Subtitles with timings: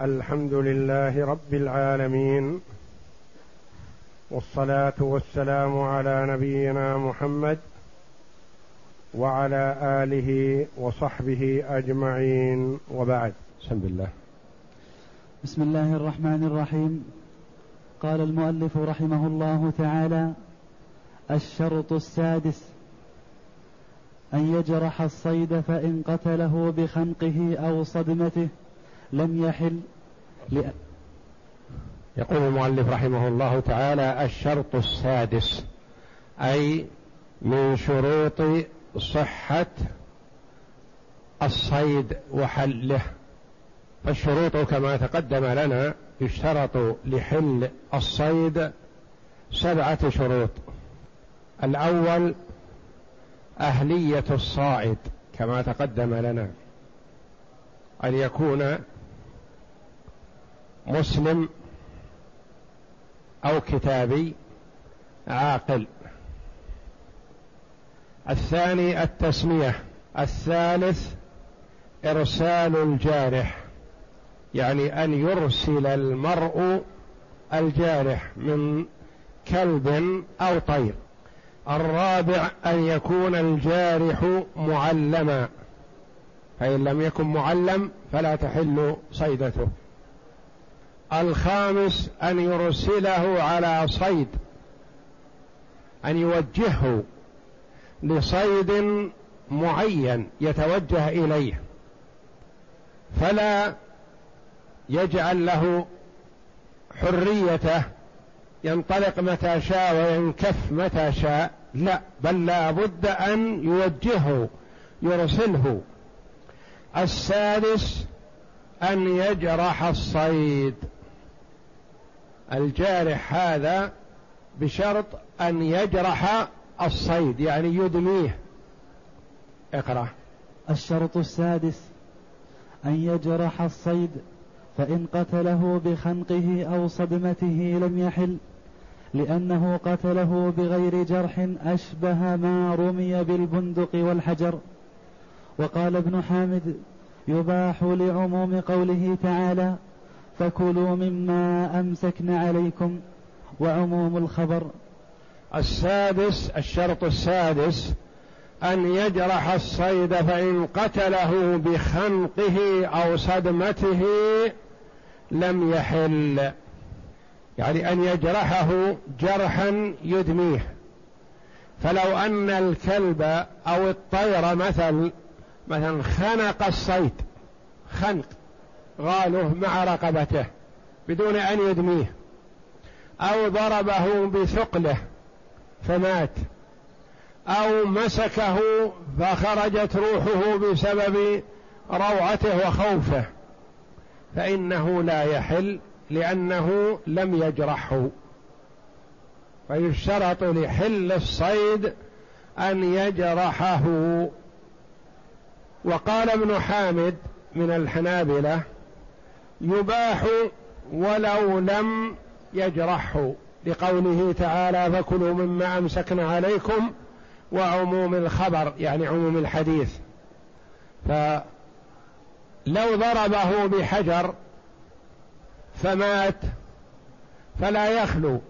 [0.00, 2.60] الحمد لله رب العالمين
[4.30, 7.58] والصلاة والسلام على نبينا محمد
[9.14, 13.32] وعلى آله وصحبه أجمعين وبعد.
[13.62, 14.08] بسم الله
[15.44, 17.04] بسم الله الرحمن الرحيم.
[18.00, 20.32] قال المؤلف رحمه الله تعالى
[21.30, 22.68] الشرط السادس
[24.34, 28.48] أن يجرح الصيد فإن قتله بخنقه أو صدمته.
[29.14, 29.80] لم يحل
[32.16, 35.64] يقول المؤلف رحمه الله تعالى الشرط السادس
[36.40, 36.86] أي
[37.42, 38.66] من شروط
[38.98, 39.66] صحة
[41.42, 43.00] الصيد وحله.
[44.04, 48.70] فالشروط كما تقدم لنا يشترط لحل الصيد
[49.52, 50.50] سبعة شروط.
[51.64, 52.34] الأول
[53.60, 54.98] أهلية الصائد
[55.38, 56.50] كما تقدم لنا
[58.04, 58.78] أن يكون
[60.86, 61.48] مسلم
[63.44, 64.34] أو كتابي
[65.28, 65.86] عاقل.
[68.30, 69.82] الثاني التسمية.
[70.18, 71.14] الثالث
[72.04, 73.64] إرسال الجارح.
[74.54, 76.82] يعني أن يرسل المرء
[77.52, 78.84] الجارح من
[79.48, 79.88] كلب
[80.40, 80.94] أو طير.
[81.70, 85.48] الرابع أن يكون الجارح معلما.
[86.60, 89.68] فإن لم يكن معلم فلا تحل صيدته.
[91.20, 94.28] الخامس أن يرسله على صيد
[96.04, 97.02] أن يوجهه
[98.02, 98.72] لصيد
[99.50, 101.60] معين يتوجه إليه.
[103.20, 103.74] فلا
[104.88, 105.86] يجعل له
[107.00, 107.82] حريته
[108.64, 114.48] ينطلق متى شاء وينكف متى شاء لا بل لا بد أن يوجهه
[115.02, 115.80] يرسله.
[116.96, 118.04] السادس
[118.82, 120.74] أن يجرح الصيد.
[122.52, 123.92] الجارح هذا
[124.60, 125.06] بشرط
[125.40, 126.48] أن يجرح
[126.82, 128.36] الصيد يعني يدميه.
[129.74, 130.08] اقرأ.
[130.70, 131.82] الشرط السادس
[132.84, 134.10] أن يجرح الصيد
[134.76, 138.36] فإن قتله بخنقه أو صدمته لم يحل
[139.14, 144.58] لأنه قتله بغير جرح أشبه ما رمي بالبندق والحجر.
[145.58, 146.74] وقال ابن حامد
[147.28, 149.76] يباح لعموم قوله تعالى
[150.38, 153.00] فكلوا مما أمسكن عليكم
[153.60, 154.66] وعموم الخبر.
[155.54, 157.92] السادس الشرط السادس
[158.62, 164.02] أن يجرح الصيد فإن قتله بخنقه أو صدمته
[165.30, 166.50] لم يحل.
[167.58, 170.74] يعني أن يجرحه جرحا يدميه.
[171.82, 173.22] فلو أن الكلب
[173.66, 175.10] أو الطير مثل
[175.68, 177.12] مثلا خنق الصيد
[177.92, 178.24] خنق
[179.00, 180.46] غاله مع رقبته
[181.08, 182.12] بدون أن يدميه
[183.20, 184.96] أو ضربه بثقله
[185.82, 186.30] فمات
[187.48, 188.58] أو مسكه
[189.20, 191.42] فخرجت روحه بسبب
[191.90, 193.24] روعته وخوفه
[194.36, 195.80] فإنه لا يحل
[196.10, 198.08] لأنه لم يجرحه.
[199.68, 201.92] فيشترط لحل الصيد
[202.58, 203.82] أن يجرحه.
[205.84, 207.14] وقال ابن حامد
[207.54, 208.62] من الحنابلة
[209.60, 210.24] يباح
[210.92, 212.16] ولو لم
[212.54, 213.32] يجرحه
[213.66, 216.92] لقوله تعالى فكلوا مما أمسكنا عليكم
[217.52, 219.90] وعموم الخبر يعني عموم الحديث.
[221.08, 221.42] فلو
[222.96, 224.34] ضربه بحجر
[225.82, 226.40] فمات
[227.60, 228.40] فلا يخلو.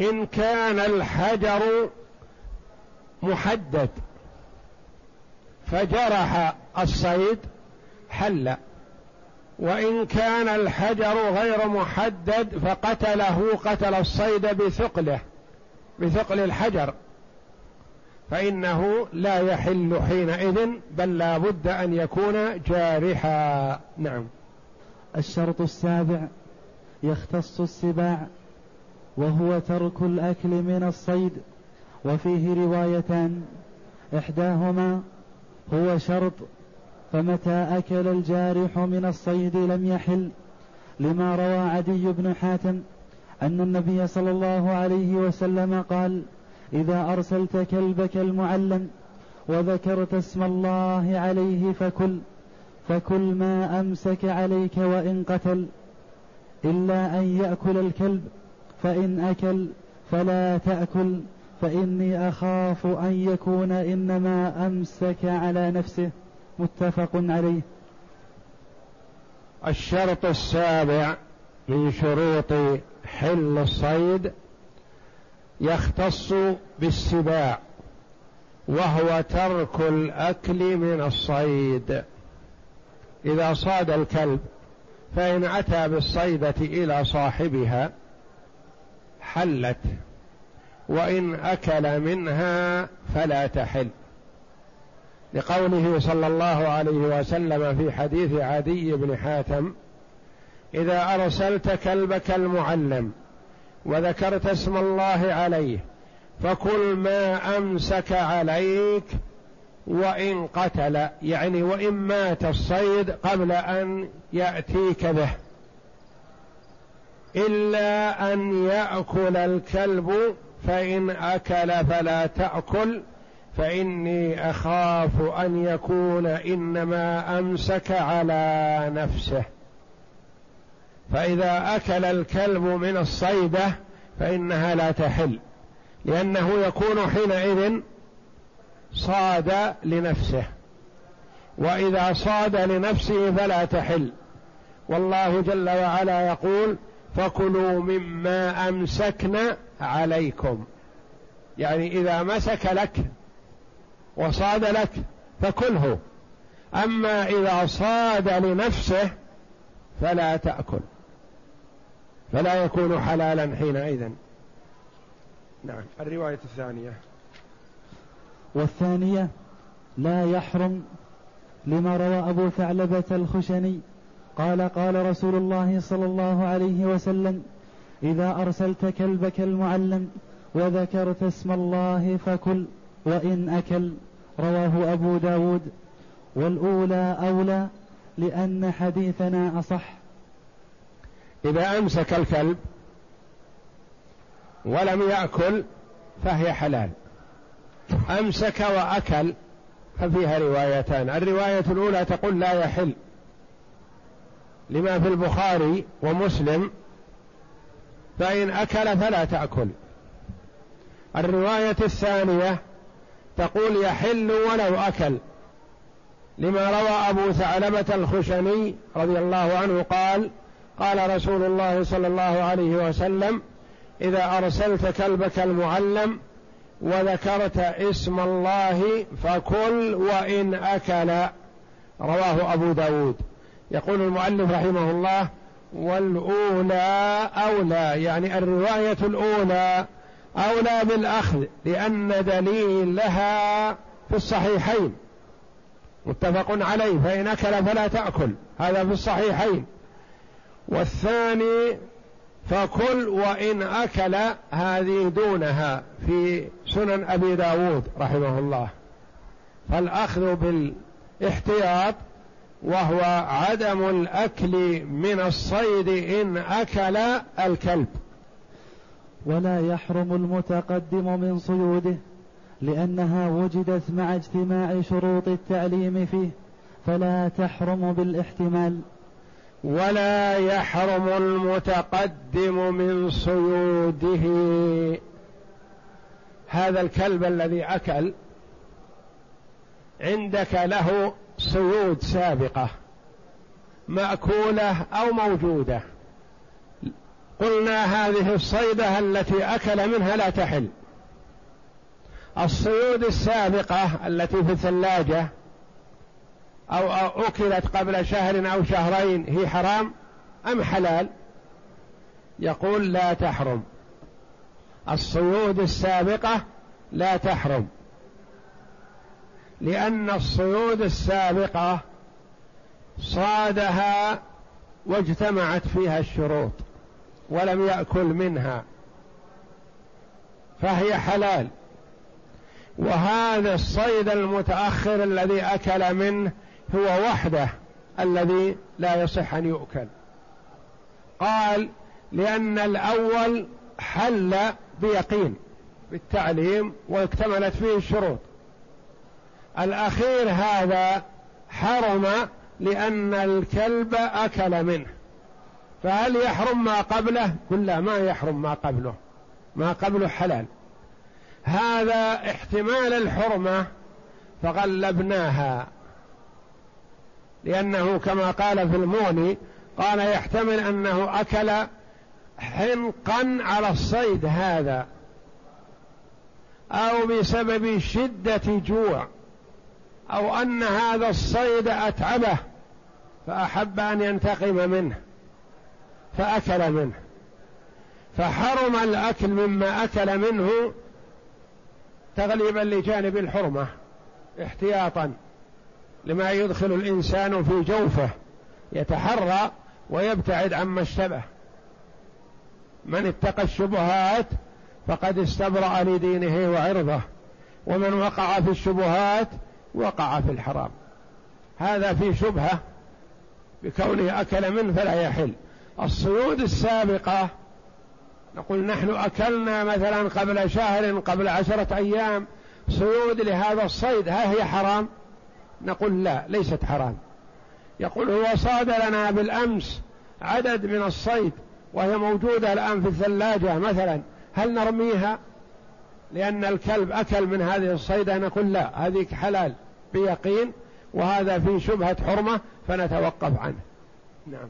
[0.00, 1.90] إن كان الحجر
[3.22, 3.90] محدد
[5.66, 7.38] فجرح الصيد
[8.10, 8.56] حل.
[9.62, 15.20] وإن كان الحجر غير محدد فقتله قتل الصيد بثقله
[15.98, 16.94] بثقل الحجر.
[18.30, 20.68] فإنه لا يحل حينئذ
[20.98, 23.80] بل لا بد أن يكون جارحا.
[23.98, 24.24] نعم.
[25.16, 26.20] الشرط السابع
[27.02, 28.26] يختص السباع
[29.16, 31.32] وهو ترك الأكل من الصيد.
[32.04, 33.42] وفيه روايتان
[34.18, 35.02] إحداهما
[35.74, 36.32] هو شرط
[37.12, 40.28] فمتى أكل الجارح من الصيد لم يحل؟
[41.00, 42.80] لما روى عدي بن حاتم
[43.42, 46.22] أن النبي صلى الله عليه وسلم قال
[46.72, 48.88] إذا أرسلت كلبك المعلم
[49.48, 52.18] وذكرت اسم الله عليه فكل
[52.88, 55.66] فكل ما أمسك عليك وإن قتل
[56.64, 58.22] إلا أن يأكل الكلب
[58.82, 59.66] فإن أكل
[60.10, 61.20] فلا تأكل
[61.60, 66.10] فإني أخاف أن يكون إنما أمسك على نفسه.
[66.62, 67.60] متفق عليه.
[69.66, 71.16] الشرط السابع
[71.68, 74.32] من شروط حل الصيد
[75.60, 76.32] يختص
[76.78, 77.58] بالسباع
[78.68, 82.04] وهو ترك الأكل من الصيد.
[83.24, 84.40] إذا صاد الكلب
[85.16, 87.92] فإن أتى بالصيدة إلى صاحبها
[89.20, 89.78] حلت
[90.88, 93.88] وإن أكل منها فلا تحل.
[95.34, 99.74] لقوله صلى الله عليه وسلم في حديث عدي بن حاتم
[100.74, 103.12] إذا أرسلت كلبك المعلم
[103.84, 105.78] وذكرت اسم الله عليه
[106.42, 109.04] فكل ما أمسك عليك
[109.86, 111.08] وإن قتل.
[111.22, 115.28] يعني وإن مات الصيد قبل أن يأتيك به.
[117.36, 120.34] إلا أن يأكل الكلب
[120.66, 123.02] فإن أكل فلا تأكل.
[123.56, 129.44] فإني أخاف أن يكون إنما أمسك على نفسه.
[131.12, 133.74] فإذا أكل الكلب من الصيدة
[134.20, 135.38] فإنها لا تحل
[136.04, 137.80] لأنه يكون حينئذ
[138.92, 140.44] صاد لنفسه.
[141.58, 144.12] وإذا صاد لنفسه فلا تحل.
[144.88, 146.76] والله جل وعلا يقول
[147.16, 149.38] فكلوا مما أمسكن
[149.80, 150.64] عليكم.
[151.58, 152.90] يعني إذا مسك لك
[154.16, 154.90] وصاد لك
[155.40, 155.98] فكله.
[156.74, 159.10] أما إذا صاد لنفسه
[160.00, 160.80] فلا تأكل.
[162.32, 164.08] فلا يكون حلالا حينئذ.
[165.64, 165.82] نعم.
[166.00, 166.92] الرواية الثانية.
[168.54, 169.28] والثانية
[169.98, 170.84] لا يحرم
[171.66, 173.80] لما روى أبو ثعلبة الخشني.
[174.38, 177.42] قال قال رسول الله صلى الله عليه وسلم
[178.02, 180.10] إذا أرسلت كلبك المعلم
[180.54, 182.64] وذكرت اسم الله فكل
[183.04, 183.92] وإن أكل
[184.40, 185.60] رواه أبو داود.
[186.36, 187.66] والأولى أولى
[188.18, 189.92] لأن حديثنا أصح.
[191.44, 192.56] إذا أمسك الكلب
[194.64, 195.64] ولم يأكل
[196.24, 196.90] فهي حلال.
[198.18, 199.34] أمسك وأكل
[199.98, 201.10] ففيها روايتان.
[201.10, 202.92] الرواية الأولى تقول لا يحل.
[204.70, 206.70] لما في البخاري ومسلم
[208.18, 209.68] فإن أكل فلا تأكل.
[211.16, 212.62] الرواية الثانية
[213.36, 215.16] تقول يحل ولو أكل.
[216.38, 220.30] لما روى أبو ثعلبة الخشني رضي الله عنه قال
[220.78, 223.42] قال رسول الله صلى الله عليه وسلم
[224.00, 226.18] إذا أرسلت كلبك المعلم
[226.80, 231.30] وذكرت اسم الله فكل وإن أكل.
[232.00, 233.16] رواه أبو داود.
[233.70, 235.28] يقول المؤلف رحمه الله
[235.72, 239.86] والأولى أولى يعني الرواية الأولى.
[240.36, 244.94] أولى بالأخذ لأن دليلها في الصحيحين.
[246.06, 249.64] متفق عليه فإن أكل فلا تأكل هذا في الصحيحين.
[250.68, 251.78] والثاني
[252.50, 254.16] فكل وإن أكل
[254.50, 258.68] هذه دونها في سنن أبي داود رحمه الله.
[259.70, 261.94] فالأخذ بالاحتياط
[262.62, 266.96] وهو عدم الأكل من الصيد إن أكل
[267.46, 267.86] الكلب.
[269.26, 271.96] ولا يحرم المتقدم من صيوده
[272.62, 276.28] لأنها وجدت مع اجتماع شروط التعليم فيه
[276.86, 278.80] فلا تحرم بالاحتمال.
[279.64, 284.20] ولا يحرم المتقدم من صيوده.
[286.48, 288.12] هذا الكلب الذي أكل
[290.00, 292.68] عندك له صيود سابقة
[293.88, 295.91] مأكولة أو موجودة.
[297.42, 300.68] قلنا هذه الصيدة التي أكل منها لا تحل.
[302.38, 305.28] الصيود السابقة التي في الثلاجة
[306.70, 306.92] أو
[307.26, 309.92] أكلت قبل شهر أو شهرين هي حرام
[310.46, 311.08] أم حلال؟
[312.38, 313.62] يقول لا تحرم.
[314.88, 316.44] الصيود السابقة
[316.92, 317.68] لا تحرم.
[319.60, 321.80] لأن الصيود السابقة
[322.98, 324.22] صادها
[324.86, 326.52] واجتمعت فيها الشروط.
[327.32, 328.64] ولم يأكل منها
[330.62, 331.48] فهي حلال.
[332.78, 336.32] وهذا الصيد المتأخر الذي أكل منه
[336.74, 337.48] هو وحده
[338.00, 339.86] الذي لا يصح أن يؤكل.
[341.20, 341.68] قال
[342.12, 343.46] لأن الأول
[343.78, 344.36] حل
[344.80, 345.34] بيقين
[345.90, 348.18] بالتعليم واكتملت فيه الشروط.
[349.58, 351.02] الأخير هذا
[351.50, 352.06] حرم
[352.60, 354.86] لأن الكلب أكل منه.
[355.82, 358.94] فهل يحرم ما قبله؟ لا ما يحرم ما قبله.
[359.56, 360.46] ما قبله حلال.
[361.42, 363.66] هذا احتمال الحرمة
[364.42, 365.66] فغلبناها.
[367.44, 369.38] لأنه كما قال في الموني
[369.78, 371.50] قال يحتمل أنه أكل
[372.38, 374.86] حنقا على الصيد هذا
[376.72, 379.06] أو بسبب شدة جوع
[380.10, 382.36] أو أن هذا الصيد أتعبه
[383.26, 384.96] فأحب أن ينتقم منه.
[386.18, 386.92] فأكل منه.
[388.16, 390.72] فحرم الأكل مما أكل منه
[392.16, 393.66] تغليبا لجانب الحرمة
[394.42, 395.12] احتياطا
[396.04, 398.08] لما يدخل الإنسان في جوفه
[398.72, 399.50] يتحرى
[399.90, 401.22] ويبتعد عما اشتبه.
[402.84, 404.26] من اتقى الشبهات
[404.86, 407.00] فقد استبرأ لدينه وعرضه
[407.66, 409.28] ومن وقع في الشبهات
[409.74, 410.70] وقع في الحرام.
[411.58, 412.58] هذا في شبهة
[413.62, 415.32] بكونه أكل منه فلا يحل.
[415.80, 417.28] الصيود السابقة.
[418.34, 422.26] نقول نحن أكلنا مثلا قبل شهر قبل عشرة أيام.
[422.68, 424.88] صيود لهذا الصيد هل هي حرام؟
[425.62, 426.96] نقول لا ليست حرام.
[427.80, 429.82] يقول هو صاد لنا بالأمس
[430.22, 431.32] عدد من الصيد
[431.74, 434.00] وهي موجودة الآن في الثلاجة مثلا.
[434.34, 435.18] هل نرميها؟
[436.12, 439.54] لأن الكلب أكل من هذه الصيدة نقول لا هذه حلال
[439.92, 440.52] بيقين
[440.94, 443.60] وهذا في شبهة حرمة فنتوقف عنه.
[444.26, 444.48] نعم.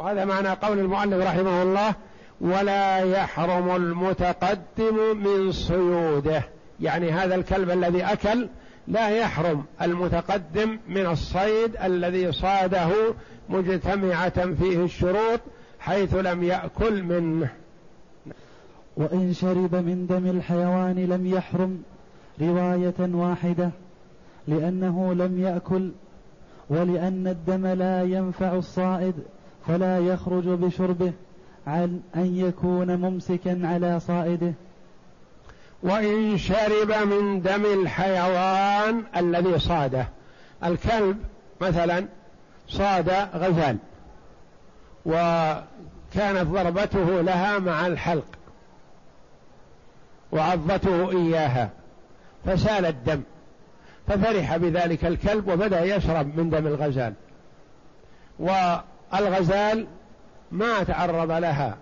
[0.00, 1.94] وهذا معنى قول المؤلف رحمه الله
[2.40, 6.42] ولا يحرم المتقدم من صيوده.
[6.80, 8.48] يعني هذا الكلب الذي أكل
[8.88, 12.88] لا يحرم المتقدم من الصيد الذي صاده
[13.48, 15.40] مجتمعة فيه الشروط
[15.80, 17.48] حيث لم يأكل منه.
[18.96, 21.82] وإن شرب من دم الحيوان لم يحرم
[22.40, 23.70] رواية واحدة
[24.48, 25.90] لأنه لم يأكل
[26.70, 29.14] ولأن الدم لا ينفع الصائد.
[29.70, 31.12] فلا يخرج بشربه
[31.66, 34.52] عن أن يكون ممسكا على صائده.
[35.82, 40.08] وإن شرب من دم الحيوان الذي صاده.
[40.64, 41.18] الكلب
[41.60, 42.06] مثلا
[42.68, 43.76] صاد غزال
[45.06, 48.26] وكانت ضربته لها مع الحلق
[50.32, 51.70] وعضته إياها
[52.46, 53.22] فسال الدم
[54.08, 57.14] ففرح بذلك الكلب وبدأ يشرب من دم الغزال.
[59.12, 59.86] والغزال
[60.52, 61.76] ما تعرض لها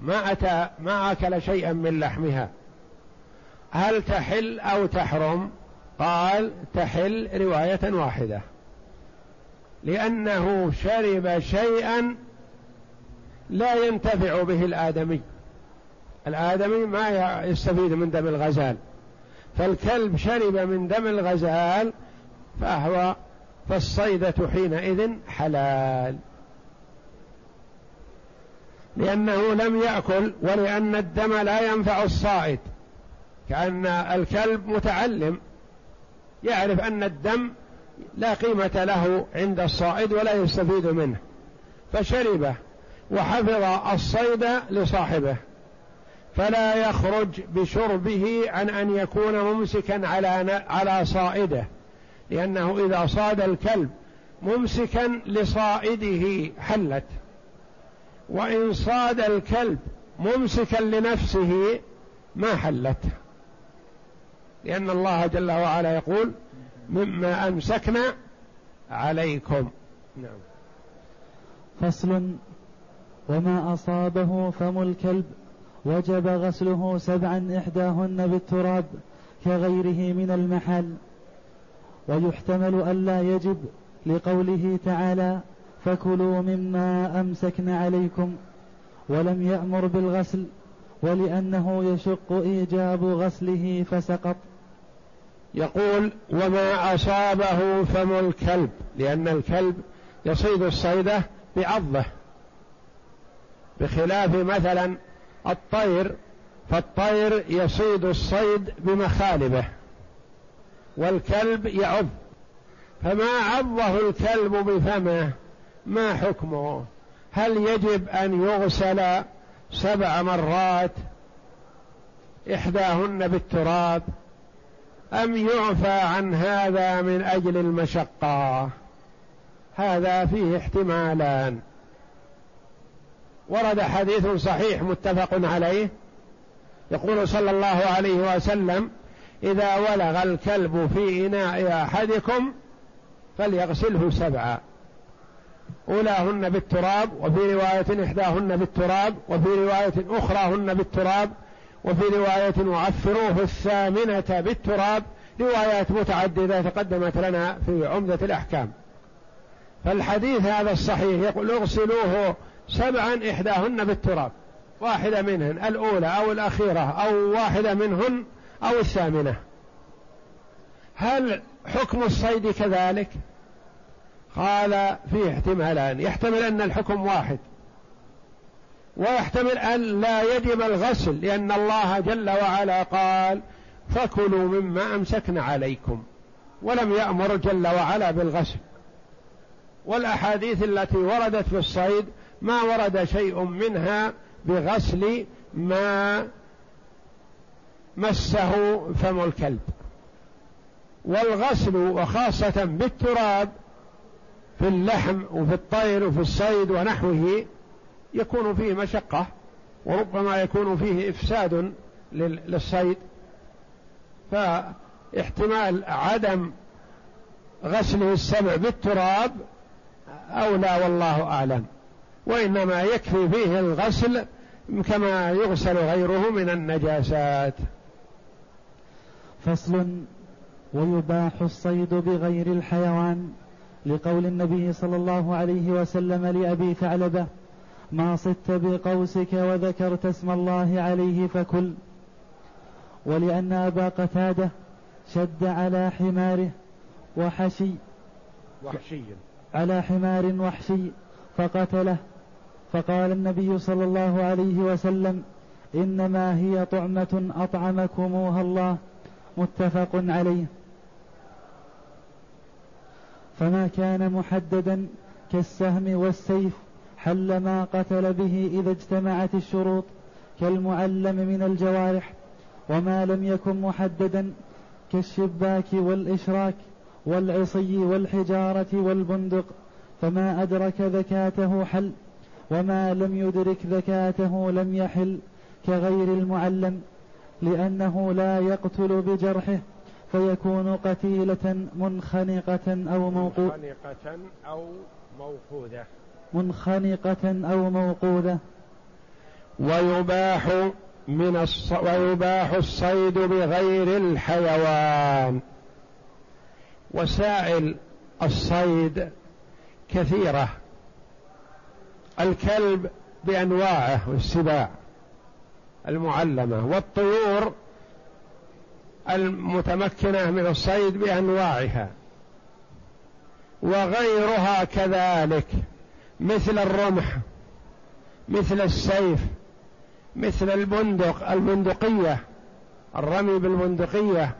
[0.00, 2.48] ما أتى ما أكل شيئا من لحمها.
[3.70, 5.50] هل تحل أو تحرم؟
[5.98, 8.40] قال تحل رواية واحدة.
[9.84, 12.16] لأنه شرب شيئا
[13.50, 15.20] لا ينتفع به الآدمي.
[16.26, 18.76] الآدمي ما يستفيد من دم الغزال.
[19.58, 21.92] فالكلب شرب من دم الغزال
[22.60, 23.16] فهو
[23.68, 26.16] فالصيدة حينئذ حلال.
[28.96, 32.58] لأنه لم يأكل ولأن الدم لا ينفع الصائد.
[33.48, 35.40] كأن الكلب متعلم
[36.44, 37.50] يعرف أن الدم
[38.18, 41.16] لا قيمة له عند الصائد ولا يستفيد منه.
[41.92, 42.54] فشربه
[43.10, 45.36] وحفظ الصيد لصاحبه.
[46.36, 51.64] فلا يخرج بشربه عن أن يكون ممسكا على على صائده.
[52.32, 53.90] لأنه إذا صاد الكلب
[54.42, 57.04] ممسكا لصائده حلت.
[58.28, 59.78] وإن صاد الكلب
[60.18, 61.80] ممسكا لنفسه
[62.36, 63.04] ما حلت.
[64.64, 66.32] لأن الله جل وعلا يقول
[66.90, 68.14] مما أمسكنا
[68.90, 69.70] عليكم.
[70.16, 70.38] نعم.
[71.80, 72.32] فصل.
[73.28, 75.24] وما أصابه فم الكلب
[75.84, 78.84] وجب غسله سبعا إحداهن بالتراب
[79.44, 80.94] كغيره من المحل.
[82.08, 83.64] ويحتمل ألا يجب
[84.06, 85.40] لقوله تعالى
[85.84, 88.36] فكلوا مما أمسكن عليكم
[89.08, 90.46] ولم يأمر بالغسل
[91.02, 94.36] ولأنه يشق إيجاب غسله فسقط.
[95.54, 99.76] يقول وما أصابه فم الكلب لأن الكلب
[100.26, 101.22] يصيد الصيدة
[101.56, 102.04] بعضه.
[103.80, 104.96] بخلاف مثلا
[105.46, 106.14] الطير
[106.70, 109.64] فالطير يصيد الصيد بمخالبه.
[110.96, 112.06] والكلب يعض.
[113.02, 115.30] فما عضه الكلب بفمه
[115.86, 116.84] ما حكمه؟
[117.32, 119.22] هل يجب أن يغسل
[119.70, 120.90] سبع مرات
[122.54, 124.02] إحداهن بالتراب؟
[125.12, 128.70] أم يعفى عن هذا من أجل المشقة؟
[129.76, 131.60] هذا فيه احتمالان.
[133.48, 135.88] ورد حديث صحيح متفق عليه.
[136.90, 138.90] يقول صلى الله عليه وسلم
[139.42, 142.52] إذا ولغ الكلب في إناء أحدكم
[143.38, 144.58] فليغسله سبعا.
[145.88, 151.30] أولاهن بالتراب وفي رواية إحداهن بالتراب وفي رواية أخرى هن بالتراب
[151.84, 155.02] وفي رواية وعفروه الثامنة بالتراب.
[155.40, 158.72] روايات متعددة تقدمت لنا في عمدة الأحكام.
[159.84, 162.36] فالحديث هذا الصحيح يقول اغسلوه
[162.68, 164.32] سبعا إحداهن بالتراب.
[164.80, 168.24] واحدة منهن الأولى أو الأخيرة أو واحدة منهن
[168.62, 169.36] أو الثامنة.
[170.94, 173.08] هل حكم الصيد كذلك؟
[174.36, 176.00] قال فيه احتمالان.
[176.00, 177.38] يحتمل أن الحكم واحد.
[178.96, 183.40] ويحتمل أن لا يجب الغسل لأن الله جل وعلا قال
[183.94, 186.02] فكلوا مما أمسكن عليكم.
[186.62, 188.58] ولم يأمر جل وعلا بالغسل.
[189.86, 192.06] والأحاديث التي وردت في الصيد
[192.42, 194.12] ما ورد شيء منها
[194.44, 196.28] بغسل ما
[197.96, 198.52] مسه
[198.94, 199.60] فم الكلب.
[201.04, 203.48] والغسل وخاصة بالتراب
[204.58, 207.44] في اللحم وفي الطير وفي الصيد ونحوه
[208.14, 209.26] يكون فيه مشقة
[209.86, 211.72] وربما يكون فيه إفساد
[212.12, 212.96] للصيد.
[214.30, 216.50] فاحتمال عدم
[217.64, 219.32] غسله السبع بالتراب
[220.30, 221.64] أولى والله أعلم.
[222.26, 224.24] وإنما يكفي فيه الغسل
[224.88, 227.54] كما يغسل غيره من النجاسات.
[229.44, 229.86] فصل
[230.74, 233.32] ويباح الصيد بغير الحيوان
[233.86, 237.26] لقول النبي صلى الله عليه وسلم لأبي ثعلبة
[237.92, 241.72] ما صدت بقوسك وذكرت اسم الله عليه فكل.
[243.06, 244.50] ولأن أبا قتادة
[245.14, 246.50] شد على حماره
[247.16, 247.70] وحشي
[248.64, 249.00] وحشي.
[249.54, 250.90] على حمار وحشي
[251.36, 251.96] فقتله.
[252.72, 255.22] فقال النبي صلى الله عليه وسلم
[255.74, 258.76] إنما هي طعمة أطعمكموها الله
[259.36, 260.44] متفق عليه.
[263.38, 264.86] فما كان محددا
[265.32, 266.52] كالسهم والسيف
[266.98, 269.84] حل ما قتل به إذا اجتمعت الشروط
[270.40, 272.12] كالمعلم من الجوارح.
[272.68, 274.32] وما لم يكن محددا
[274.92, 276.54] كالشباك والإشراك
[277.06, 279.44] والعصي والحجارة والبندق.
[280.00, 281.92] فما أدرك ذكاته حل
[282.50, 285.18] وما لم يدرك ذكاته لم يحل
[285.66, 286.82] كغير المعلم.
[287.42, 289.58] لأنه لا يقتل بجرحه
[290.12, 294.68] فيكون قتيلة منخنقة أو موقوذة منخنقة أو
[295.18, 295.84] موقوذة.
[296.34, 298.38] منخنقة أو موقوذة.
[299.58, 300.70] ويباح
[301.08, 301.72] من الص...
[301.72, 305.40] ويباح الصيد بغير الحيوان.
[306.90, 307.76] وسائل
[308.22, 309.10] الصيد
[309.88, 310.48] كثيرة.
[312.20, 312.90] الكلب
[313.24, 314.70] بأنواعه والسباع.
[315.88, 317.52] المعلمة والطيور
[319.10, 321.88] المتمكنة من الصيد بأنواعها
[323.62, 325.46] وغيرها كذلك
[326.20, 327.16] مثل الرمح
[328.28, 329.20] مثل السيف
[330.16, 332.18] مثل البندق البندقية
[332.96, 334.36] الرمي بالبندقية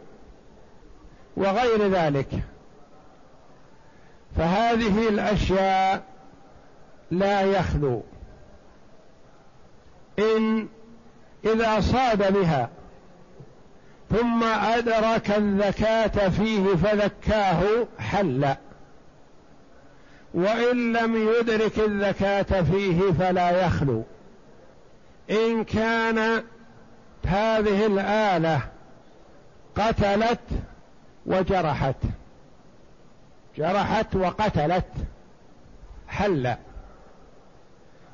[1.36, 2.28] وغير ذلك.
[4.36, 6.04] فهذه الأشياء
[7.10, 8.02] لا يخلو.
[10.18, 10.68] إن
[11.44, 12.68] إذا صاد بها.
[14.10, 17.62] ثم أدرك الذكاة فيه فذكاه
[17.98, 18.54] حل.
[20.34, 24.02] وإن لم يدرك الذكاة فيه فلا يخلو.
[25.30, 26.42] إن كان
[27.26, 28.60] هذه الآلة
[29.76, 30.40] قتلت
[31.26, 31.96] وجرحت.
[33.56, 34.90] جرحت وقتلت.
[36.08, 36.54] حل.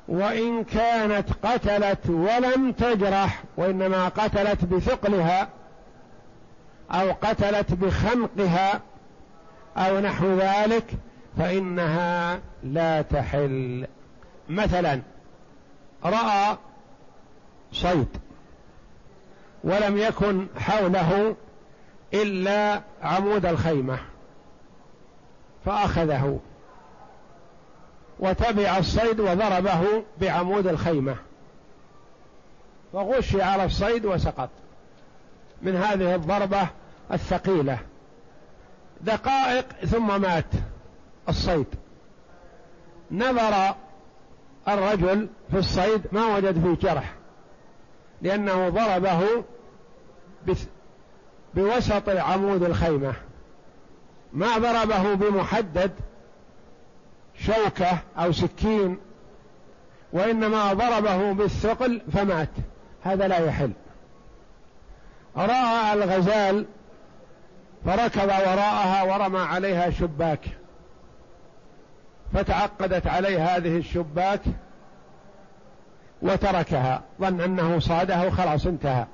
[0.09, 5.49] وإن كانت قتلت ولم تجرح وإنما قتلت بثقلها
[6.91, 8.81] أو قتلت بخنقها
[9.77, 10.93] أو نحو ذلك
[11.37, 13.87] فإنها لا تحل.
[14.49, 15.01] مثلا
[16.05, 16.57] رأى
[17.71, 18.07] صيد
[19.63, 21.35] ولم يكن حوله
[22.13, 23.99] إلا عمود الخيمة
[25.65, 26.39] فأخذه.
[28.19, 31.15] وتبع الصيد وضربه بعمود الخيمة.
[32.93, 34.49] فغشي على الصيد وسقط.
[35.61, 36.67] من هذه الضربة
[37.11, 37.77] الثقيلة.
[39.01, 40.45] دقائق ثم مات
[41.29, 41.67] الصيد.
[43.11, 43.75] نظر
[44.67, 47.13] الرجل في الصيد ما وجد فيه جرح.
[48.21, 49.43] لأنه ضربه
[51.53, 53.13] بوسط عمود الخيمة.
[54.33, 55.91] ما ضربه بمحدد
[57.45, 58.97] شوكة أو سكين
[60.13, 62.49] وإنما ضربه بالثقل فمات.
[63.03, 63.71] هذا لا يحل.
[65.37, 66.65] رأى الغزال
[67.85, 70.39] فركض وراءها ورمى عليها شباك.
[72.33, 74.41] فتعقدت عليه هذه الشباك
[76.21, 77.01] وتركها.
[77.21, 79.05] ظن أنه صاده خلاص انتهى.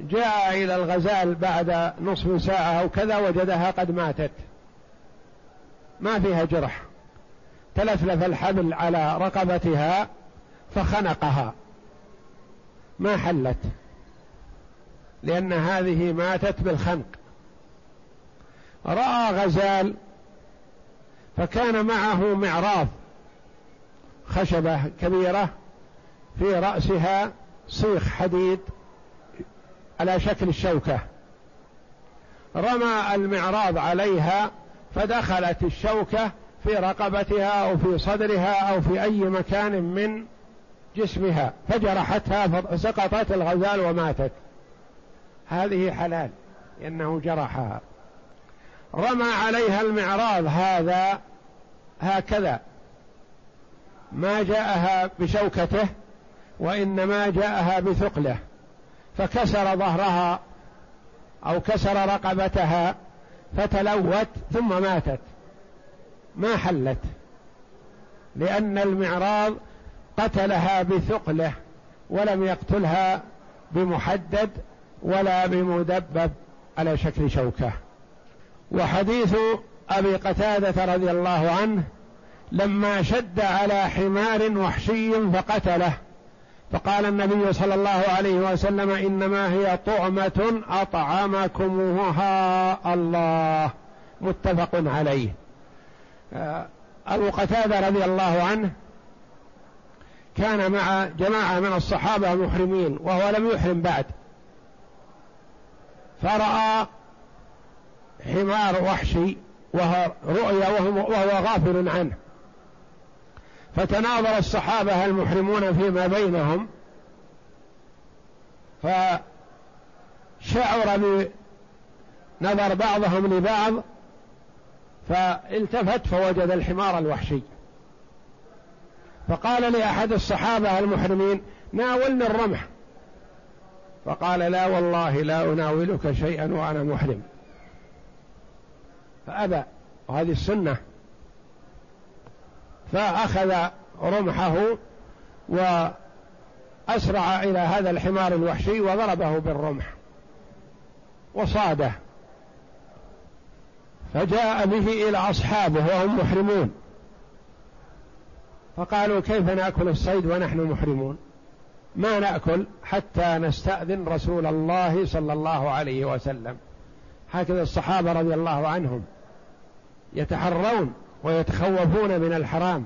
[0.00, 4.30] جاء إلى الغزال بعد نصف ساعة أو كذا وجدها قد ماتت.
[6.00, 6.82] ما فيها جرح.
[7.74, 10.08] تلفلف الحبل على رقبتها
[10.74, 11.54] فخنقها.
[12.98, 13.58] ما حلت.
[15.22, 17.06] لأن هذه ماتت بالخنق.
[18.86, 19.94] رأى غزال
[21.36, 22.86] فكان معه معراض.
[24.26, 25.48] خشبة كبيرة
[26.38, 27.32] في رأسها
[27.68, 28.60] صيخ حديد
[30.00, 30.98] على شكل الشوكة.
[32.56, 34.50] رمى المعراض عليها
[34.96, 36.30] فدخلت الشوكة
[36.64, 40.24] في رقبتها أو في صدرها أو في أي مكان من
[40.96, 44.32] جسمها فجرحتها فسقطت الغزال وماتت.
[45.48, 46.30] هذه حلال
[46.80, 47.80] لأنه جرحها.
[48.94, 51.20] رمى عليها المعراض هذا
[52.00, 52.60] هكذا.
[54.12, 55.88] ما جاءها بشوكته
[56.60, 58.36] وإنما جاءها بثقله.
[59.18, 60.40] فكسر ظهرها
[61.46, 62.94] أو كسر رقبتها
[63.56, 65.20] فتلوت ثم ماتت.
[66.36, 66.98] ما حلت.
[68.36, 69.52] لأن المعراض
[70.18, 71.52] قتلها بثقله
[72.10, 73.22] ولم يقتلها
[73.72, 74.50] بمحدد
[75.02, 76.30] ولا بمدبب
[76.78, 77.72] على شكل شوكة.
[78.72, 79.36] وحديث
[79.90, 81.82] أبي قتادة رضي الله عنه
[82.52, 85.92] لما شد على حمار وحشي فقتله.
[86.72, 92.14] فقال النبي صلى الله عليه وسلم إنما هي طعمة اطعمكمها
[92.94, 93.70] الله.
[94.20, 95.34] متفق عليه.
[96.32, 96.66] آه،
[97.06, 98.70] أبو قتادة رضي الله عنه
[100.36, 104.06] كان مع جماعة من الصحابة محرمين وهو لم يحرم بعد.
[106.22, 106.86] فرأى
[108.34, 109.36] حمار وحشي
[109.72, 112.12] وهو رؤيا وهو, وهو غافل عنه.
[113.76, 116.68] فتناظر الصحابة المحرمون فيما بينهم.
[118.82, 119.20] فشعر
[122.40, 123.72] بنظر بعضهم لبعض
[125.08, 127.40] فالتفت فوجد الحمار الوحشي.
[129.28, 132.66] فقال لأحد الصحابة المحرمين ناولني الرمح.
[134.04, 137.22] فقال لا والله لا أناولك شيئا وأنا محرم.
[139.26, 139.62] فأبى.
[140.08, 140.76] وهذه السنة
[142.92, 143.54] فأخذ
[144.02, 144.54] رمحه
[145.48, 149.94] وأسرع إلى هذا الحمار الوحشي وضربه بالرمح
[151.34, 151.92] وصاده.
[154.14, 156.74] فجاء به إلى أصحابه وهم محرمون.
[158.76, 161.18] فقالوا كيف نأكل الصيد ونحن محرمون؟
[161.96, 166.56] ما نأكل حتى نستأذن رسول الله صلى الله عليه وسلم.
[167.32, 169.04] هكذا الصحابة رضي الله عنهم
[170.12, 170.94] يتحرون.
[171.26, 172.84] ويتخوفون من الحرام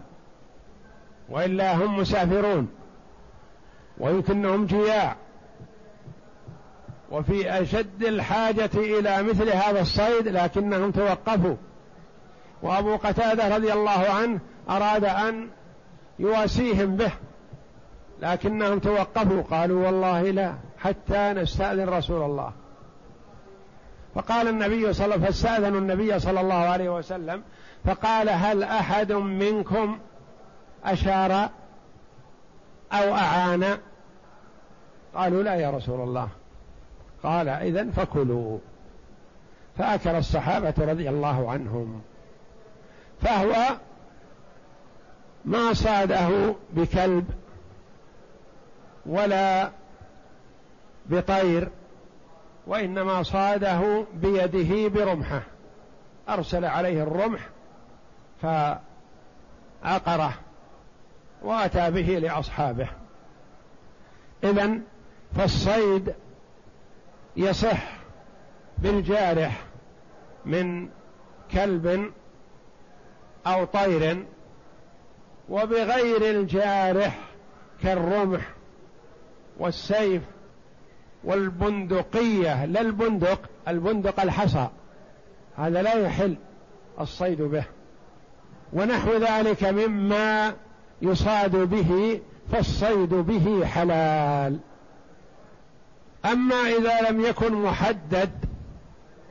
[1.29, 2.69] وإلا هم مسافرون
[3.99, 5.17] ويمكنهم جياع.
[7.11, 11.57] وفي أشد الحاجة إلى مثل هذا الصيد لكنهم توقفوا.
[12.63, 15.49] وأبو قتادة رضي الله عنه أراد أن
[16.19, 17.13] يواسيهم به
[18.23, 19.43] لكنهم توقفوا.
[19.43, 22.53] قالوا والله لا حتى نستأذن رسول الله.
[24.15, 27.43] فقال النبي صلى الله عليه وسلم فاستأذنوا النبي صلى الله عليه وسلم
[27.85, 29.99] فقال هل أحد منكم
[30.85, 31.33] أشار
[32.93, 33.79] أو أعان؟
[35.15, 36.29] قالوا لا يا رسول الله.
[37.23, 38.59] قال إذا فكلوا.
[39.79, 42.03] فأكل الصحابة رضي الله عنهم.
[43.23, 43.55] فهو
[45.45, 47.31] ما صاده بكلب
[49.07, 49.71] ولا
[51.07, 51.69] بطير
[52.67, 55.43] وإنما صاده بيده برمحة.
[56.29, 57.41] أرسل عليه الرمح
[58.43, 60.35] فعقره
[61.43, 62.89] وأتى به لأصحابه.
[64.45, 64.79] إذا
[65.37, 66.15] فالصيد
[67.37, 67.83] يصح
[68.79, 69.65] بالجارح
[70.45, 70.89] من
[71.53, 72.13] كلب
[73.47, 74.25] أو طير
[75.49, 77.19] وبغير الجارح
[77.83, 78.49] كالرمح
[79.59, 80.23] والسيف
[81.25, 82.65] والبندقية.
[82.65, 84.69] لا البندق البندق الحصى
[85.57, 86.37] هذا لا يحل
[87.01, 87.65] الصيد به.
[88.73, 90.55] ونحو ذلك مما
[91.03, 92.21] يصاد به
[92.53, 94.59] فالصيد به حلال.
[96.25, 98.31] أما إذا لم يكن محدد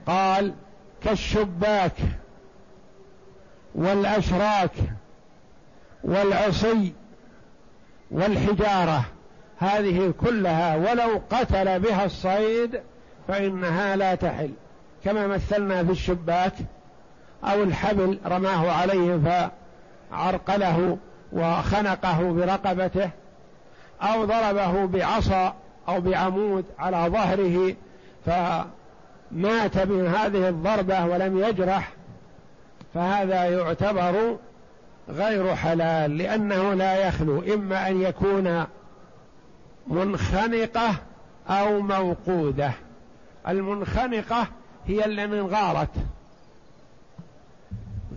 [0.07, 0.53] قال
[1.03, 1.93] كالشباك
[3.75, 4.71] والأشراك
[6.03, 6.93] والعصي
[8.11, 9.05] والحجارة
[9.57, 12.81] هذه كلها ولو قتل بها الصيد
[13.27, 14.51] فإنها لا تحل.
[15.05, 16.53] كما مثلنا في الشباك
[17.43, 19.19] أو الحبل رماه عليه
[20.11, 20.97] فعرقله
[21.33, 23.09] وخنقه برقبته
[24.01, 25.53] أو ضربه بعصا
[25.89, 27.75] أو بعمود على ظهره
[28.25, 31.91] فمات من هذه الضربة ولم يجرح
[32.93, 34.37] فهذا يعتبر
[35.09, 38.65] غير حلال لأنه لا يخلو إما أن يكون
[39.87, 40.95] منخنقة
[41.49, 42.71] أو موقودة.
[43.47, 44.47] المنخنقة
[44.85, 45.89] هي اللي انغارت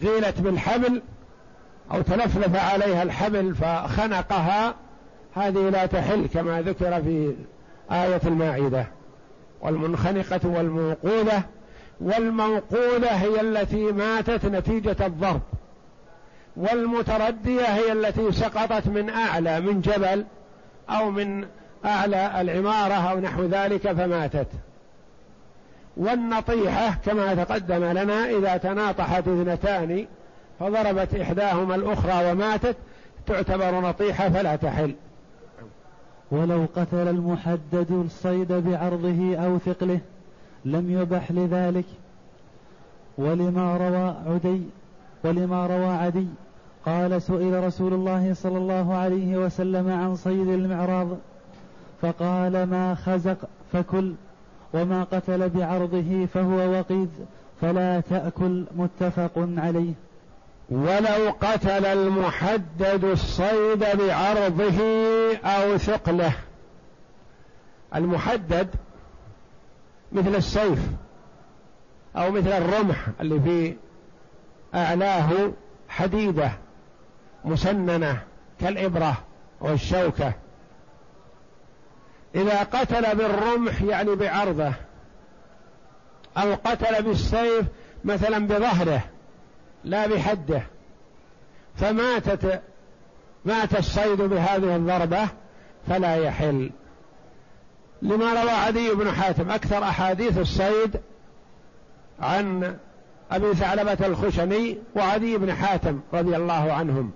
[0.03, 1.03] غيلت بالحبل
[1.93, 4.75] أو تلفلف عليها الحبل فخنقها
[5.35, 7.35] هذه لا تحل كما ذكر في
[7.91, 8.87] آية المائدة.
[9.61, 11.43] والمنخنقة والموقوذة
[12.01, 15.41] والموقوذة هي التي ماتت نتيجة الضرب.
[16.57, 20.25] والمتردية هي التي سقطت من أعلى من جبل
[20.91, 21.47] أو من
[21.85, 24.49] أعلى العمارة أو نحو ذلك فماتت.
[25.97, 30.07] والنطيحة كما تقدم لنا إذا تناطحت اثنتان
[30.61, 32.77] فضربت إحداهما الأخرى وماتت
[33.27, 34.95] تعتبر نطيحة فلا تحل.
[36.31, 40.01] ولو قتل المحدد الصيد بعرضه أو ثقله
[40.65, 41.85] لم يبح لذلك.
[43.19, 44.63] ولما روى عدي
[45.25, 46.27] ولما روى عدي
[46.87, 51.09] قال سئل رسول الله صلى الله عليه وسلم عن صيد المعراض
[52.03, 53.39] فقال ما خزق
[53.73, 54.13] فكل
[54.75, 57.11] وما قتل بعرضه فهو وقيد
[57.61, 59.93] فلا تأكل متفق عليه.
[60.71, 64.79] ولو قتل المحدد الصيد بعرضه
[65.45, 66.33] أو ثقله.
[67.95, 68.69] المحدد
[70.13, 70.79] مثل السيف
[72.17, 73.77] أو مثل الرمح اللي في
[74.75, 75.53] أعلاه
[75.89, 76.53] حديدة
[77.45, 78.23] مسننة
[78.61, 79.17] كالإبرة
[79.61, 80.33] والشوكة.
[82.35, 84.73] إذا قتل بالرمح يعني بعرضه
[86.37, 87.67] أو قتل بالسيف
[88.05, 89.01] مثلا بظهره
[89.85, 90.63] لا بحده.
[91.77, 92.63] فماتت
[93.45, 95.29] مات الصيد بهذه الضربة
[95.89, 96.71] فلا يحل.
[98.03, 101.01] لما روى عدي بن حاتم أكثر أحاديث الصيد
[102.21, 102.77] عن
[103.31, 107.13] أبي ثعلبة الخشني وعدي بن حاتم رضي الله عنهم.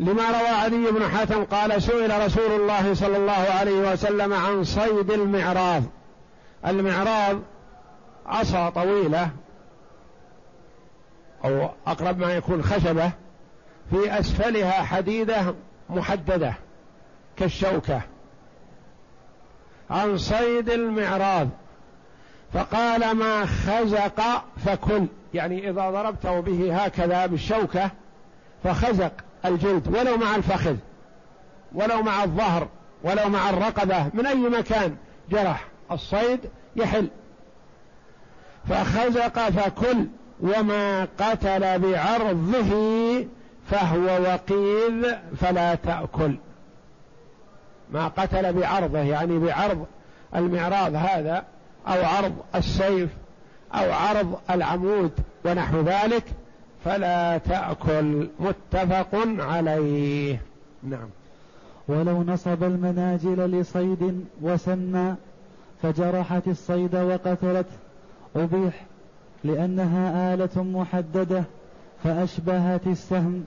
[0.00, 5.10] لما روى عدي بن حاتم قال سئل رسول الله صلى الله عليه وسلم عن صيد
[5.10, 5.82] المعراض.
[6.66, 7.38] المعراض
[8.26, 9.30] عصا طويلة
[11.44, 13.10] أو أقرب ما يكون خشبة
[13.90, 15.54] في أسفلها حديدة
[15.90, 16.54] محددة
[17.36, 18.00] كالشوكة
[19.90, 21.48] عن صيد المعراض.
[22.52, 27.90] فقال ما خزق فكل يعني إذا ضربته به هكذا بالشوكة
[28.64, 29.12] فخزق.
[29.44, 30.76] الجلد ولو مع الفخذ
[31.72, 32.68] ولو مع الظهر
[33.04, 34.96] ولو مع الرقبة من أي مكان
[35.30, 36.40] جرح الصيد
[36.76, 37.08] يحل.
[38.68, 40.06] فخزق فكل
[40.40, 42.70] وما قتل بعرضه
[43.70, 46.36] فهو وقيذ فلا تأكل.
[47.90, 49.86] ما قتل بعرضه يعني بعرض
[50.34, 51.44] المعراض هذا
[51.88, 53.10] أو عرض السيف
[53.74, 55.12] أو عرض العمود
[55.44, 56.24] ونحو ذلك
[56.84, 60.40] فلا تأكل متفق عليه.
[60.82, 61.08] نعم.
[61.88, 65.14] ولو نصب المناجل لصيد وسمى
[65.82, 67.66] فجرحت الصيد وقتلت.
[68.36, 68.84] أبيح
[69.44, 71.44] لأنها آلة محددة
[72.04, 73.44] فأشبهت السهم.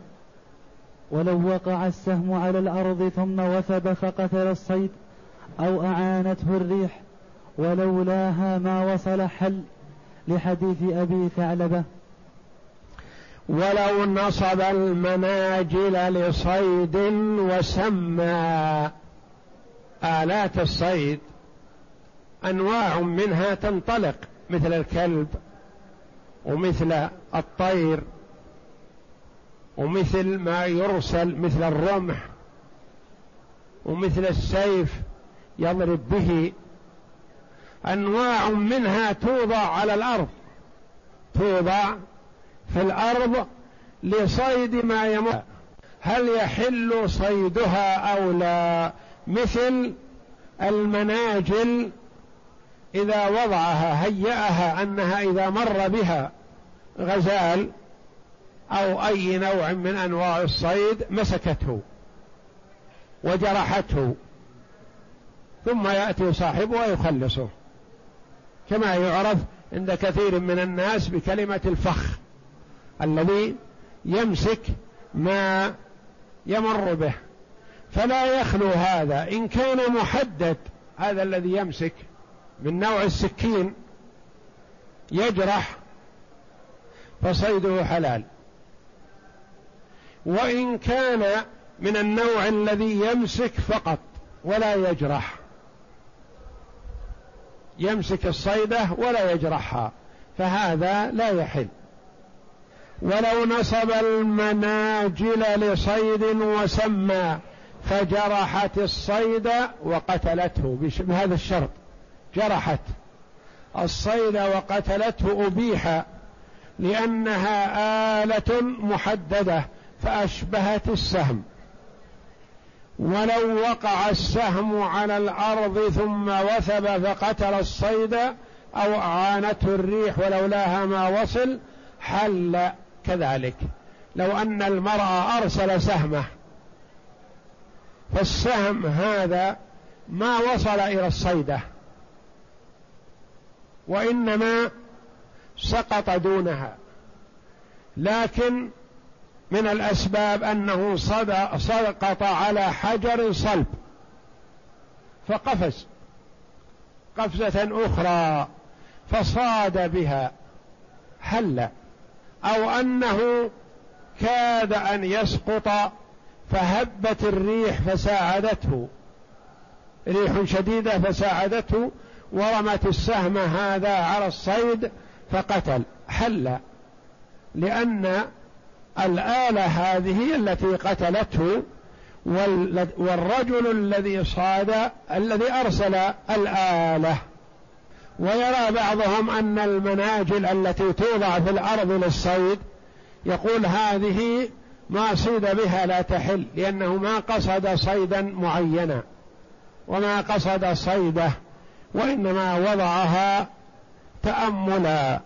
[1.11, 4.89] ولو وقع السهم على الأرض ثم وثب فقتل الصيد
[5.59, 7.01] أو أعانته الريح.
[7.57, 9.61] ولولاها ما وصل حل
[10.27, 11.83] لحديث أبي ثعلبة.
[13.49, 16.95] ولو نصب المناجل لصيد
[17.39, 18.91] وسمى
[20.03, 21.19] آلات الصيد
[22.45, 24.15] أنواع منها تنطلق
[24.49, 25.27] مثل الكلب
[26.45, 28.03] ومثل الطير
[29.77, 32.25] ومثل ما يرسل مثل الرمح
[33.85, 34.93] ومثل السيف
[35.59, 36.53] يضرب به.
[37.85, 40.27] أنواع منها توضع على الأرض
[41.33, 41.95] توضع
[42.73, 43.47] في الأرض
[44.03, 45.41] لصيد ما يمر.
[46.01, 48.93] هل يحل صيدها أو لا؟
[49.27, 49.93] مثل
[50.61, 51.91] المناجل
[52.95, 56.31] إذا وضعها هيأها أنها إذا مر بها
[56.99, 57.69] غزال
[58.71, 61.79] أو أي نوع من أنواع الصيد مسكته
[63.23, 64.15] وجرحته.
[65.65, 67.49] ثم يأتي صاحبه ويخلصه.
[68.69, 69.37] كما يعرف
[69.73, 72.22] عند كثير من الناس بكلمة الفخ.
[73.03, 73.55] الذي
[74.05, 74.61] يمسك
[75.13, 75.75] ما
[76.45, 77.13] يمر به.
[77.91, 79.31] فلا يخلو هذا.
[79.31, 80.57] إن كان محدد
[80.97, 81.93] هذا الذي يمسك
[82.63, 83.73] من نوع السكين
[85.11, 85.77] يجرح
[87.21, 88.23] فصيده حلال.
[90.25, 91.43] وإن كان
[91.79, 93.99] من النوع الذي يمسك فقط
[94.45, 95.35] ولا يجرح.
[97.79, 99.91] يمسك الصيده ولا يجرحها.
[100.37, 101.67] فهذا لا يحل.
[103.03, 107.37] ولو نصب المناجل لصيد وسمى
[107.89, 109.49] فجرحت الصيد
[109.83, 111.69] وقتلته بهذا الشرط.
[112.35, 112.79] جرحت
[113.77, 116.03] الصيد وقتلته أبيح
[116.79, 119.65] لأنها آلة محددة
[120.03, 121.43] فأشبهت السهم.
[122.99, 128.13] ولو وقع السهم على الأرض ثم وثب فقتل الصيد
[128.75, 131.59] أو أعانته الريح ولولاها ما وصل
[132.01, 132.71] حل
[133.05, 133.55] كذلك.
[134.15, 136.23] لو أن المرأة أرسل سهمة
[138.15, 139.57] فالسهم هذا
[140.09, 141.59] ما وصل إلى الصيدة
[143.87, 144.71] وإنما
[145.57, 146.75] سقط دونها.
[147.97, 148.69] لكن
[149.51, 150.95] من الأسباب أنه
[151.57, 153.65] سقط على حجر صلب
[155.27, 155.87] فقفز
[157.17, 158.47] قفزة أخرى
[159.11, 160.31] فصاد بها
[161.19, 161.69] هل
[162.45, 163.49] أو أنه
[164.21, 165.69] كاد أن يسقط
[166.51, 168.87] فهبت الريح فساعدته.
[170.07, 171.91] ريح شديدة فساعدته.
[172.31, 174.91] ورمت السهم هذا على الصيد
[175.31, 175.81] فقتل.
[176.07, 176.57] حل.
[177.55, 178.23] لأن
[178.99, 181.63] الآلة هذه التي قتلته
[182.97, 185.95] والرجل الذي صاد الذي أرسل
[186.29, 187.17] الآلة
[188.23, 192.59] ويرى بعضهم أن المناجل التي توضع في الأرض للصيد
[193.25, 194.49] يقول هذه
[194.89, 199.03] ما صيد بها لا تحل لأنه ما قصد صيدا معينا
[199.87, 201.31] وما قصد صيده
[201.93, 203.47] وإنما وضعها
[204.23, 205.19] تأملا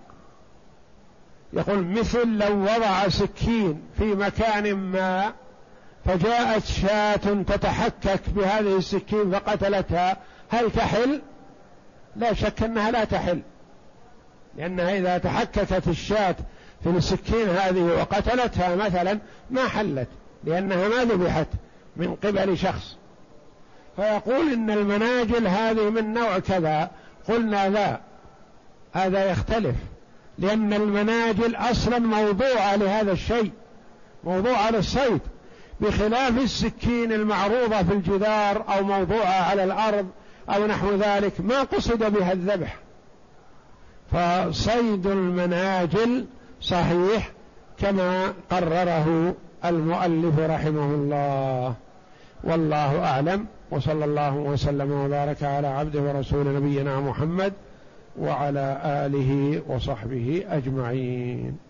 [1.54, 5.34] يقول مثل لو وضع سكين في مكان ما
[6.06, 10.18] فجاءت شاة تتحكك بهذه السكين فقتلتها
[10.50, 11.22] هل تحل؟
[12.18, 13.42] لا شك أنها لا تحل.
[14.58, 16.36] لأنها إذا تحككت الشاة
[16.84, 20.08] في السكين هذه وقتلتها مثلا ما حلت
[20.44, 21.48] لأنها ما ذبحت
[21.96, 22.98] من قبل شخص.
[23.96, 26.92] فيقول إن المناجل هذه من نوع كذا.
[27.30, 28.00] قلنا لا
[28.94, 29.76] هذا يختلف.
[30.40, 33.52] لأن المناجل أصلا موضوعة لهذا الشيء
[34.24, 35.20] موضوعة للصيد.
[35.82, 40.08] بخلاف السكين المعروضة في الجدار أو موضوعة على الأرض
[40.50, 42.78] أو نحو ذلك ما قصد بها الذبح.
[44.12, 46.26] فصيد المناجل
[46.62, 47.32] صحيح
[47.78, 51.74] كما قرره المؤلف رحمه الله.
[52.44, 53.46] والله أعلم.
[53.72, 57.54] وصلى الله وسلم وبارك على عبده ورسول نبينا محمد
[58.20, 61.67] وعلى آله وصحبه أجمعين.